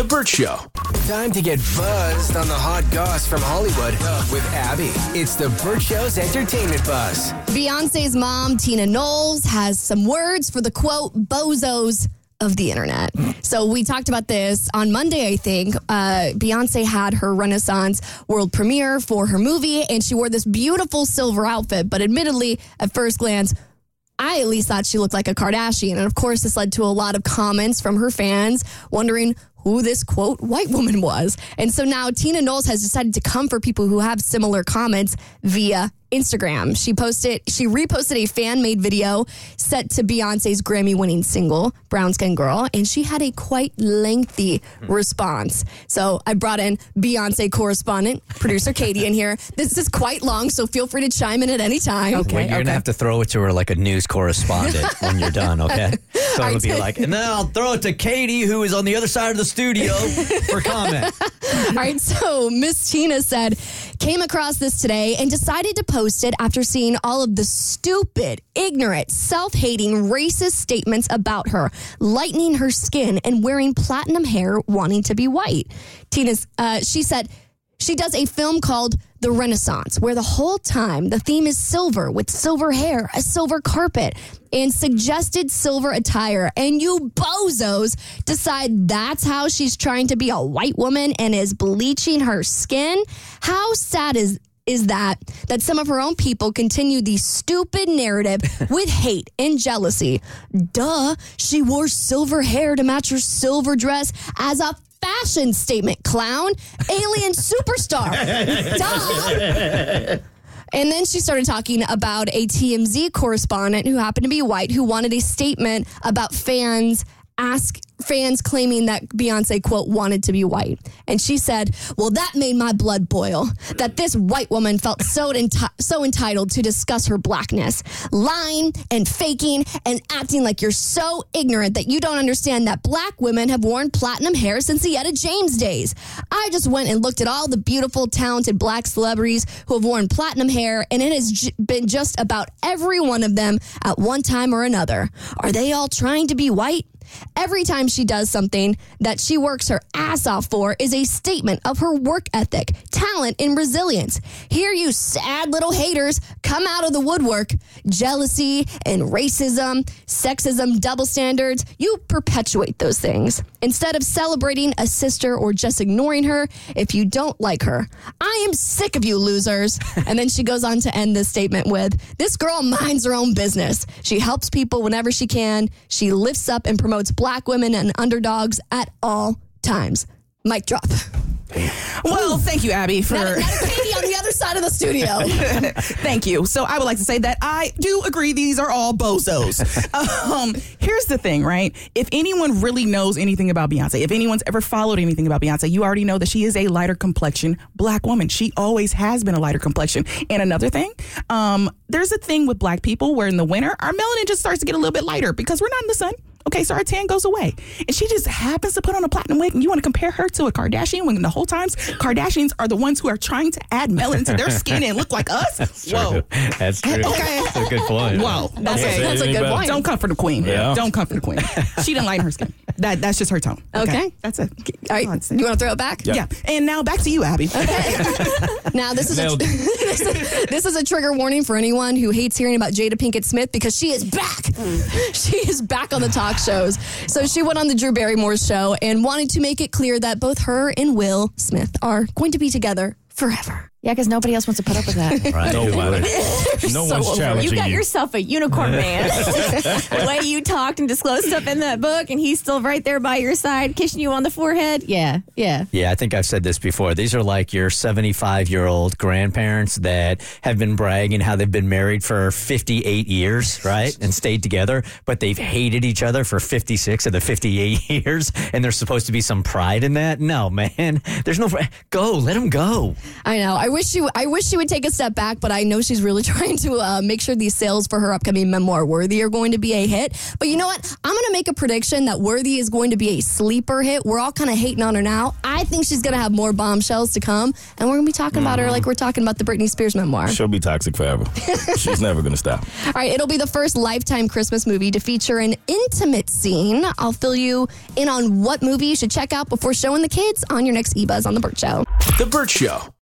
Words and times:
The 0.00 0.06
Burt 0.06 0.28
Show. 0.28 0.56
Time 1.06 1.30
to 1.30 1.42
get 1.42 1.58
buzzed 1.76 2.34
on 2.34 2.48
the 2.48 2.54
hot 2.54 2.90
goss 2.90 3.26
from 3.26 3.42
Hollywood 3.42 3.92
with 4.32 4.42
Abby. 4.54 4.88
It's 5.12 5.34
the 5.34 5.50
Burt 5.62 5.82
Show's 5.82 6.16
entertainment 6.16 6.82
buzz. 6.86 7.34
Beyonce's 7.48 8.16
mom, 8.16 8.56
Tina 8.56 8.86
Knowles, 8.86 9.44
has 9.44 9.78
some 9.78 10.06
words 10.06 10.48
for 10.48 10.62
the 10.62 10.70
quote 10.70 11.12
bozos 11.12 12.08
of 12.40 12.56
the 12.56 12.70
internet. 12.70 13.10
So 13.42 13.66
we 13.66 13.84
talked 13.84 14.08
about 14.08 14.26
this 14.26 14.70
on 14.72 14.90
Monday, 14.90 15.34
I 15.34 15.36
think. 15.36 15.76
Uh, 15.90 16.32
Beyonce 16.32 16.86
had 16.86 17.12
her 17.12 17.34
Renaissance 17.34 18.00
world 18.26 18.54
premiere 18.54 19.00
for 19.00 19.26
her 19.26 19.38
movie, 19.38 19.82
and 19.82 20.02
she 20.02 20.14
wore 20.14 20.30
this 20.30 20.46
beautiful 20.46 21.04
silver 21.04 21.44
outfit. 21.44 21.90
But 21.90 22.00
admittedly, 22.00 22.58
at 22.78 22.94
first 22.94 23.18
glance, 23.18 23.52
I 24.20 24.40
at 24.40 24.48
least 24.48 24.68
thought 24.68 24.84
she 24.84 24.98
looked 24.98 25.14
like 25.14 25.28
a 25.28 25.34
Kardashian. 25.34 25.92
And 25.92 26.06
of 26.06 26.14
course, 26.14 26.42
this 26.42 26.54
led 26.54 26.72
to 26.74 26.82
a 26.82 26.92
lot 26.92 27.16
of 27.16 27.24
comments 27.24 27.80
from 27.80 27.96
her 27.96 28.10
fans 28.10 28.62
wondering 28.90 29.34
who 29.64 29.80
this 29.80 30.04
quote 30.04 30.40
white 30.42 30.68
woman 30.68 31.00
was. 31.00 31.38
And 31.56 31.72
so 31.72 31.84
now 31.84 32.10
Tina 32.10 32.42
Knowles 32.42 32.66
has 32.66 32.82
decided 32.82 33.14
to 33.14 33.22
come 33.22 33.48
for 33.48 33.60
people 33.60 33.86
who 33.88 34.00
have 34.00 34.20
similar 34.20 34.62
comments 34.62 35.16
via 35.42 35.90
Instagram. 36.10 36.76
She 36.76 36.94
posted, 36.94 37.42
she 37.48 37.66
reposted 37.66 38.16
a 38.16 38.26
fan 38.26 38.62
made 38.62 38.80
video 38.80 39.26
set 39.56 39.90
to 39.90 40.02
Beyonce's 40.02 40.62
Grammy 40.62 40.94
winning 40.96 41.22
single, 41.22 41.72
Brown 41.88 42.12
Skin 42.12 42.34
Girl, 42.34 42.68
and 42.74 42.86
she 42.86 43.02
had 43.02 43.22
a 43.22 43.30
quite 43.32 43.72
lengthy 43.78 44.62
response. 44.82 45.64
So 45.86 46.20
I 46.26 46.34
brought 46.34 46.60
in 46.60 46.78
Beyonce 46.98 47.50
correspondent, 47.50 48.26
producer 48.28 48.72
Katie 48.72 49.06
in 49.06 49.14
here. 49.14 49.36
This 49.60 49.76
is 49.76 49.88
quite 49.88 50.22
long, 50.22 50.48
so 50.48 50.66
feel 50.66 50.86
free 50.86 51.02
to 51.02 51.10
chime 51.10 51.42
in 51.42 51.50
at 51.50 51.60
any 51.60 51.80
time. 51.80 52.14
Okay, 52.14 52.34
Well, 52.34 52.48
you're 52.48 52.58
gonna 52.60 52.72
have 52.72 52.84
to 52.84 52.92
throw 52.94 53.20
it 53.20 53.28
to 53.30 53.40
her 53.42 53.52
like 53.52 53.68
a 53.70 53.74
news 53.74 54.06
correspondent 54.06 54.86
when 55.00 55.18
you're 55.18 55.30
done, 55.30 55.60
okay? 55.60 55.94
So 56.36 56.46
it'll 56.46 56.60
be 56.60 56.78
like, 56.78 56.98
and 56.98 57.12
then 57.12 57.24
I'll 57.28 57.44
throw 57.46 57.72
it 57.72 57.82
to 57.82 57.92
Katie, 57.92 58.42
who 58.42 58.62
is 58.62 58.72
on 58.72 58.84
the 58.84 58.94
other 58.94 59.08
side 59.08 59.32
of 59.32 59.36
the 59.36 59.44
studio 59.44 59.92
for 60.48 60.60
comment. 60.60 61.12
All 61.68 61.74
right, 61.74 62.00
so 62.00 62.48
Miss 62.48 62.88
Tina 62.90 63.20
said, 63.20 63.58
came 64.00 64.22
across 64.22 64.56
this 64.56 64.80
today 64.80 65.14
and 65.16 65.30
decided 65.30 65.76
to 65.76 65.84
post 65.84 66.24
it 66.24 66.34
after 66.40 66.62
seeing 66.62 66.96
all 67.04 67.22
of 67.22 67.36
the 67.36 67.44
stupid, 67.44 68.40
ignorant, 68.54 69.10
self 69.10 69.52
hating, 69.52 70.04
racist 70.04 70.52
statements 70.52 71.06
about 71.10 71.50
her, 71.50 71.70
lightening 72.00 72.54
her 72.54 72.70
skin 72.70 73.20
and 73.24 73.44
wearing 73.44 73.74
platinum 73.74 74.24
hair, 74.24 74.58
wanting 74.66 75.02
to 75.04 75.14
be 75.14 75.28
white. 75.28 75.70
Tina's, 76.10 76.46
uh, 76.58 76.80
she 76.80 77.02
said, 77.02 77.28
she 77.80 77.94
does 77.94 78.14
a 78.14 78.26
film 78.26 78.60
called 78.60 78.96
The 79.20 79.32
Renaissance, 79.32 79.98
where 79.98 80.14
the 80.14 80.22
whole 80.22 80.58
time 80.58 81.08
the 81.08 81.18
theme 81.18 81.46
is 81.46 81.58
silver 81.58 82.10
with 82.10 82.30
silver 82.30 82.72
hair, 82.72 83.10
a 83.14 83.22
silver 83.22 83.60
carpet, 83.60 84.14
and 84.52 84.72
suggested 84.72 85.50
silver 85.50 85.90
attire. 85.90 86.50
And 86.56 86.80
you 86.80 87.10
bozos 87.14 87.96
decide 88.24 88.86
that's 88.86 89.24
how 89.24 89.48
she's 89.48 89.76
trying 89.76 90.08
to 90.08 90.16
be 90.16 90.30
a 90.30 90.40
white 90.40 90.76
woman 90.76 91.14
and 91.18 91.34
is 91.34 91.54
bleaching 91.54 92.20
her 92.20 92.42
skin. 92.42 93.02
How 93.40 93.72
sad 93.72 94.16
is 94.16 94.38
is 94.66 94.86
that 94.86 95.16
that 95.48 95.62
some 95.62 95.78
of 95.78 95.88
her 95.88 96.00
own 96.00 96.14
people 96.14 96.52
continue 96.52 97.00
the 97.00 97.16
stupid 97.16 97.88
narrative 97.88 98.40
with 98.70 98.88
hate 98.88 99.30
and 99.38 99.58
jealousy. 99.58 100.20
Duh, 100.72 101.16
she 101.38 101.62
wore 101.62 101.88
silver 101.88 102.42
hair 102.42 102.76
to 102.76 102.84
match 102.84 103.10
her 103.10 103.18
silver 103.18 103.74
dress 103.74 104.12
as 104.38 104.60
a 104.60 104.76
fashion 105.02 105.52
statement, 105.52 106.02
clown. 106.04 106.52
Alien 106.88 107.32
superstar. 107.32 108.10
Duh. 108.78 110.18
And 110.72 110.90
then 110.90 111.04
she 111.04 111.18
started 111.18 111.46
talking 111.46 111.82
about 111.88 112.28
a 112.32 112.46
TMZ 112.46 113.12
correspondent 113.12 113.86
who 113.86 113.96
happened 113.96 114.24
to 114.24 114.30
be 114.30 114.40
white 114.40 114.70
who 114.70 114.84
wanted 114.84 115.12
a 115.12 115.20
statement 115.20 115.88
about 116.04 116.32
fans 116.32 117.04
ask 117.40 117.80
fans 118.02 118.40
claiming 118.40 118.86
that 118.86 119.06
Beyonce 119.08 119.62
quote 119.62 119.88
wanted 119.88 120.22
to 120.24 120.32
be 120.32 120.44
white. 120.44 120.78
And 121.06 121.20
she 121.20 121.36
said, 121.36 121.74
"Well, 121.96 122.10
that 122.10 122.32
made 122.34 122.56
my 122.56 122.72
blood 122.72 123.08
boil. 123.08 123.50
That 123.76 123.96
this 123.96 124.14
white 124.16 124.50
woman 124.50 124.78
felt 124.78 125.02
so 125.02 125.32
enti- 125.32 125.68
so 125.78 126.04
entitled 126.04 126.50
to 126.52 126.62
discuss 126.62 127.06
her 127.06 127.18
blackness, 127.18 127.82
lying 128.10 128.72
and 128.90 129.06
faking 129.08 129.64
and 129.84 130.00
acting 130.10 130.42
like 130.42 130.62
you're 130.62 130.70
so 130.70 131.24
ignorant 131.34 131.74
that 131.74 131.88
you 131.88 132.00
don't 132.00 132.18
understand 132.18 132.66
that 132.66 132.82
black 132.82 133.20
women 133.20 133.48
have 133.48 133.64
worn 133.64 133.90
platinum 133.90 134.34
hair 134.34 134.60
since 134.60 134.82
the 134.82 134.96
Etta 134.96 135.12
James 135.12 135.56
days. 135.56 135.94
I 136.30 136.48
just 136.52 136.66
went 136.66 136.88
and 136.88 137.02
looked 137.02 137.20
at 137.20 137.28
all 137.28 137.48
the 137.48 137.56
beautiful 137.56 138.06
talented 138.06 138.58
black 138.58 138.86
celebrities 138.86 139.46
who 139.66 139.74
have 139.74 139.84
worn 139.84 140.08
platinum 140.08 140.48
hair 140.48 140.86
and 140.90 141.02
it 141.02 141.12
has 141.12 141.30
j- 141.32 141.52
been 141.64 141.86
just 141.86 142.18
about 142.18 142.48
every 142.62 143.00
one 143.00 143.22
of 143.22 143.36
them 143.36 143.58
at 143.84 143.98
one 143.98 144.22
time 144.22 144.54
or 144.54 144.64
another. 144.64 145.10
Are 145.38 145.52
they 145.52 145.72
all 145.72 145.88
trying 145.88 146.28
to 146.28 146.34
be 146.34 146.50
white?" 146.50 146.86
Every 147.36 147.64
time 147.64 147.88
she 147.88 148.04
does 148.04 148.30
something 148.30 148.76
that 149.00 149.20
she 149.20 149.38
works 149.38 149.68
her 149.68 149.80
ass 149.94 150.26
off 150.26 150.46
for 150.46 150.76
is 150.78 150.92
a 150.92 151.04
statement 151.04 151.60
of 151.64 151.78
her 151.78 151.94
work 151.94 152.28
ethic, 152.34 152.72
talent, 152.90 153.40
and 153.40 153.56
resilience. 153.56 154.20
Here, 154.48 154.72
you 154.72 154.92
sad 154.92 155.50
little 155.50 155.72
haters 155.72 156.20
come 156.42 156.66
out 156.66 156.84
of 156.84 156.92
the 156.92 157.00
woodwork. 157.00 157.52
Jealousy 157.88 158.66
and 158.84 159.02
racism, 159.02 159.84
sexism, 160.06 160.80
double 160.80 161.06
standards, 161.06 161.64
you 161.78 161.98
perpetuate 162.08 162.78
those 162.78 162.98
things. 162.98 163.42
Instead 163.62 163.96
of 163.96 164.02
celebrating 164.02 164.74
a 164.78 164.86
sister 164.86 165.36
or 165.36 165.52
just 165.52 165.80
ignoring 165.80 166.24
her 166.24 166.48
if 166.76 166.94
you 166.94 167.04
don't 167.04 167.40
like 167.40 167.62
her. 167.62 167.88
I 168.20 168.44
am 168.46 168.52
sick 168.52 168.96
of 168.96 169.04
you 169.04 169.16
losers. 169.16 169.78
and 170.06 170.18
then 170.18 170.28
she 170.28 170.42
goes 170.42 170.64
on 170.64 170.80
to 170.80 170.94
end 170.94 171.16
this 171.16 171.28
statement 171.28 171.66
with 171.66 171.98
This 172.18 172.36
girl 172.36 172.62
minds 172.62 173.06
her 173.06 173.14
own 173.14 173.34
business. 173.34 173.86
She 174.02 174.18
helps 174.18 174.50
people 174.50 174.82
whenever 174.82 175.10
she 175.10 175.26
can. 175.26 175.68
She 175.88 176.12
lifts 176.12 176.48
up 176.48 176.66
and 176.66 176.78
promotes 176.78 176.99
black 177.08 177.48
women 177.48 177.74
and 177.74 177.92
underdogs 177.98 178.60
at 178.70 178.90
all 179.02 179.40
times. 179.62 180.06
Mic 180.44 180.66
drop. 180.66 180.84
Well, 182.04 182.38
thank 182.38 182.64
you, 182.64 182.70
Abby, 182.70 183.02
for. 183.02 183.14
Now, 183.14 183.34
now 183.34 183.48
Katie 183.64 183.94
on 183.94 184.02
the 184.02 184.16
other 184.18 184.30
side 184.30 184.56
of 184.56 184.62
the 184.62 184.70
studio. 184.70 185.20
Thank 186.02 186.26
you. 186.26 186.46
So 186.46 186.64
I 186.64 186.78
would 186.78 186.84
like 186.84 186.98
to 186.98 187.04
say 187.04 187.18
that 187.18 187.38
I 187.42 187.72
do 187.78 188.02
agree 188.06 188.32
these 188.32 188.58
are 188.58 188.70
all 188.70 188.92
bozos. 188.94 189.60
um, 190.30 190.54
here's 190.78 191.04
the 191.06 191.18
thing, 191.18 191.44
right? 191.44 191.74
If 191.94 192.08
anyone 192.12 192.60
really 192.60 192.86
knows 192.86 193.18
anything 193.18 193.50
about 193.50 193.70
Beyonce, 193.70 194.00
if 194.02 194.12
anyone's 194.12 194.42
ever 194.46 194.60
followed 194.60 194.98
anything 194.98 195.26
about 195.26 195.42
Beyonce, 195.42 195.70
you 195.70 195.84
already 195.84 196.04
know 196.04 196.18
that 196.18 196.28
she 196.28 196.44
is 196.44 196.56
a 196.56 196.68
lighter 196.68 196.94
complexion 196.94 197.58
black 197.74 198.06
woman. 198.06 198.28
She 198.28 198.52
always 198.56 198.92
has 198.92 199.24
been 199.24 199.34
a 199.34 199.40
lighter 199.40 199.58
complexion. 199.58 200.06
And 200.30 200.42
another 200.42 200.70
thing, 200.70 200.92
um, 201.28 201.70
there's 201.88 202.12
a 202.12 202.18
thing 202.18 202.46
with 202.46 202.58
black 202.58 202.82
people 202.82 203.14
where 203.14 203.28
in 203.28 203.36
the 203.36 203.44
winter 203.44 203.74
our 203.80 203.92
melanin 203.92 204.26
just 204.26 204.40
starts 204.40 204.60
to 204.60 204.66
get 204.66 204.74
a 204.74 204.78
little 204.78 204.92
bit 204.92 205.04
lighter 205.04 205.32
because 205.32 205.60
we're 205.60 205.68
not 205.68 205.82
in 205.82 205.88
the 205.88 205.94
sun. 205.94 206.12
Okay, 206.46 206.64
so 206.64 206.74
her 206.74 206.84
tan 206.84 207.06
goes 207.06 207.24
away. 207.24 207.54
And 207.80 207.94
she 207.94 208.08
just 208.08 208.26
happens 208.26 208.74
to 208.74 208.82
put 208.82 208.94
on 208.94 209.04
a 209.04 209.08
platinum 209.08 209.38
wig, 209.38 209.54
and 209.54 209.62
you 209.62 209.68
want 209.68 209.78
to 209.78 209.82
compare 209.82 210.10
her 210.10 210.28
to 210.30 210.46
a 210.46 210.52
Kardashian 210.52 211.04
when 211.06 211.20
the 211.22 211.28
whole 211.28 211.46
times 211.46 211.76
Kardashians 211.76 212.52
are 212.58 212.66
the 212.66 212.76
ones 212.76 212.98
who 213.00 213.08
are 213.08 213.16
trying 213.16 213.50
to 213.52 213.60
add 213.70 213.90
melanin 213.90 214.24
to 214.26 214.34
their 214.34 214.50
skin 214.50 214.82
and 214.82 214.96
look 214.96 215.12
like 215.12 215.30
us? 215.30 215.90
Whoa. 215.90 216.22
That's 216.58 216.80
true. 216.80 216.92
Okay. 216.94 217.42
That's 217.54 217.56
a 217.56 217.70
good 217.70 217.80
point. 217.82 218.20
Whoa. 218.20 218.50
That's, 218.56 218.82
okay. 218.82 218.98
a, 218.98 219.02
that's 219.02 219.20
a 219.20 219.26
good 219.26 219.36
Anybody? 219.36 219.54
point. 219.54 219.66
Don't 219.68 219.82
come 219.84 219.98
for 219.98 220.08
the 220.08 220.14
queen. 220.14 220.44
Yeah. 220.44 220.74
Don't 220.74 220.92
come 220.92 221.06
for 221.06 221.14
the 221.14 221.20
queen. 221.20 221.38
She 221.84 221.94
didn't 221.94 222.06
lighten 222.06 222.24
her 222.24 222.30
skin. 222.30 222.52
That 222.78 223.00
that's 223.00 223.18
just 223.18 223.30
her 223.30 223.40
tone. 223.40 223.62
Okay. 223.74 224.12
That's 224.22 224.38
it. 224.38 224.50
All 224.88 224.96
right, 224.96 225.02
you 225.02 225.08
want 225.08 225.22
to 225.22 225.56
throw 225.56 225.72
it 225.72 225.78
back? 225.78 226.06
yeah. 226.06 226.26
And 226.46 226.64
now 226.66 226.82
back 226.82 227.00
to 227.02 227.10
you, 227.10 227.22
Abby. 227.24 227.46
Okay. 227.46 227.64
now 228.74 228.94
this 228.94 229.10
is 229.10 229.18
a, 229.18 229.36
this, 229.36 230.00
is, 230.00 230.46
this 230.46 230.66
is 230.66 230.76
a 230.76 230.84
trigger 230.84 231.12
warning 231.12 231.44
for 231.44 231.56
anyone 231.56 231.96
who 231.96 232.10
hates 232.10 232.36
hearing 232.36 232.56
about 232.56 232.72
Jada 232.72 232.94
Pinkett 232.94 233.24
Smith 233.24 233.52
because 233.52 233.76
she 233.76 233.90
is 233.90 234.04
back. 234.04 234.42
Mm. 234.44 235.14
She 235.14 235.36
is 235.48 235.60
back 235.62 235.92
on 235.92 236.00
the 236.00 236.08
talk 236.08 236.38
shows. 236.44 236.78
So 237.06 237.26
she 237.26 237.42
went 237.42 237.58
on 237.58 237.68
the 237.68 237.74
Drew 237.74 237.92
Barrymore 237.92 238.36
show 238.36 238.74
and 238.80 239.04
wanted 239.04 239.30
to 239.30 239.40
make 239.40 239.60
it 239.60 239.72
clear 239.72 239.98
that 240.00 240.20
both 240.20 240.40
her 240.40 240.72
and 240.76 240.96
Will 240.96 241.32
Smith 241.36 241.76
are 241.82 242.06
going 242.14 242.32
to 242.32 242.38
be 242.38 242.50
together 242.50 242.96
forever. 243.08 243.69
Yeah, 243.82 243.92
because 243.92 244.08
nobody 244.08 244.34
else 244.34 244.46
wants 244.46 244.58
to 244.58 244.62
put 244.62 244.76
up 244.76 244.86
with 244.86 244.96
that. 244.96 245.32
Right. 245.34 245.52
Nobody. 245.52 246.06
So 246.60 246.68
No 246.68 246.84
one's 246.84 247.16
challenging 247.16 247.50
You 247.50 247.56
got 247.56 247.70
you. 247.70 247.76
yourself 247.76 248.12
a 248.12 248.20
unicorn 248.22 248.72
man. 248.72 249.08
the 249.08 250.04
way 250.06 250.20
you 250.26 250.42
talked 250.42 250.78
and 250.78 250.86
disclosed 250.86 251.24
stuff 251.24 251.46
in 251.46 251.60
that 251.60 251.80
book, 251.80 252.10
and 252.10 252.20
he's 252.20 252.38
still 252.38 252.60
right 252.60 252.84
there 252.84 253.00
by 253.00 253.16
your 253.16 253.34
side, 253.34 253.74
kissing 253.76 254.00
you 254.00 254.12
on 254.12 254.22
the 254.22 254.30
forehead. 254.30 254.82
Yeah, 254.82 255.20
yeah. 255.36 255.64
Yeah, 255.72 255.90
I 255.90 255.94
think 255.94 256.12
I've 256.12 256.26
said 256.26 256.42
this 256.42 256.58
before. 256.58 256.94
These 256.94 257.14
are 257.14 257.22
like 257.22 257.54
your 257.54 257.70
75 257.70 258.50
year 258.50 258.66
old 258.66 258.98
grandparents 258.98 259.76
that 259.76 260.20
have 260.42 260.58
been 260.58 260.76
bragging 260.76 261.20
how 261.22 261.34
they've 261.34 261.50
been 261.50 261.68
married 261.70 262.04
for 262.04 262.30
58 262.30 263.06
years, 263.08 263.64
right? 263.64 263.96
And 264.02 264.12
stayed 264.12 264.42
together, 264.42 264.82
but 265.06 265.20
they've 265.20 265.38
hated 265.38 265.86
each 265.86 266.02
other 266.02 266.24
for 266.24 266.38
56 266.40 267.06
of 267.06 267.12
the 267.12 267.20
58 267.22 267.88
years. 268.04 268.32
And 268.52 268.62
there's 268.62 268.76
supposed 268.76 269.06
to 269.06 269.12
be 269.12 269.22
some 269.22 269.42
pride 269.42 269.82
in 269.82 269.94
that. 269.94 270.20
No, 270.20 270.50
man. 270.50 271.00
There's 271.24 271.38
no, 271.38 271.48
go, 271.88 272.12
let 272.18 272.34
them 272.34 272.50
go. 272.50 272.96
I 273.24 273.38
know. 273.38 273.54
I 273.54 273.69
wish 273.70 273.86
she 273.86 274.06
I 274.14 274.26
wish 274.26 274.44
she 274.44 274.56
would 274.56 274.68
take 274.68 274.84
a 274.86 274.90
step 274.90 275.14
back, 275.14 275.40
but 275.40 275.50
I 275.52 275.64
know 275.64 275.80
she's 275.80 276.02
really 276.02 276.22
trying 276.32 276.56
to 276.58 276.74
uh, 276.74 277.00
make 277.02 277.20
sure 277.20 277.34
these 277.34 277.54
sales 277.54 277.86
for 277.86 277.98
her 278.00 278.12
upcoming 278.12 278.50
memoir 278.50 278.84
Worthy 278.84 279.22
are 279.22 279.30
going 279.30 279.52
to 279.52 279.58
be 279.58 279.72
a 279.72 279.86
hit. 279.86 280.16
But 280.38 280.48
you 280.48 280.56
know 280.56 280.66
what? 280.66 280.96
I'm 281.04 281.12
going 281.12 281.26
to 281.26 281.32
make 281.32 281.48
a 281.48 281.54
prediction 281.54 282.04
that 282.06 282.20
Worthy 282.20 282.58
is 282.58 282.68
going 282.68 282.90
to 282.90 282.96
be 282.96 283.18
a 283.18 283.20
sleeper 283.20 283.82
hit. 283.82 284.04
We're 284.04 284.18
all 284.18 284.32
kind 284.32 284.50
of 284.50 284.56
hating 284.56 284.82
on 284.82 284.94
her 284.94 285.02
now. 285.02 285.34
I 285.44 285.64
think 285.64 285.86
she's 285.86 286.02
going 286.02 286.14
to 286.14 286.20
have 286.20 286.32
more 286.32 286.52
bombshells 286.52 287.12
to 287.14 287.20
come, 287.20 287.54
and 287.78 287.88
we're 287.88 287.96
going 287.96 288.06
to 288.06 288.08
be 288.08 288.12
talking 288.12 288.42
about 288.42 288.58
her 288.58 288.70
like 288.70 288.86
we're 288.86 288.94
talking 288.94 289.22
about 289.24 289.38
the 289.38 289.44
Britney 289.44 289.68
Spears 289.68 289.94
memoir. 289.94 290.28
She'll 290.28 290.48
be 290.48 290.60
toxic 290.60 290.96
forever. 290.96 291.24
She's 291.76 292.00
never 292.00 292.22
gonna 292.22 292.36
stop. 292.36 292.64
All 292.86 292.92
right, 292.92 293.12
it'll 293.12 293.26
be 293.26 293.36
the 293.36 293.46
first 293.46 293.76
Lifetime 293.76 294.28
Christmas 294.28 294.66
movie 294.66 294.90
to 294.90 295.00
feature 295.00 295.38
an 295.38 295.54
intimate 295.66 296.30
scene. 296.30 296.84
I'll 296.98 297.12
fill 297.12 297.36
you 297.36 297.68
in 297.96 298.08
on 298.08 298.42
what 298.42 298.62
movie 298.62 298.86
you 298.86 298.96
should 298.96 299.10
check 299.10 299.32
out 299.32 299.48
before 299.48 299.74
showing 299.74 300.02
the 300.02 300.08
kids 300.08 300.44
on 300.50 300.66
your 300.66 300.74
next 300.74 300.94
eBuzz 300.94 301.26
on 301.26 301.34
the 301.34 301.40
Burt 301.40 301.58
Show. 301.58 301.84
The 302.18 302.26
Burt 302.26 302.50
Show. 302.50 302.92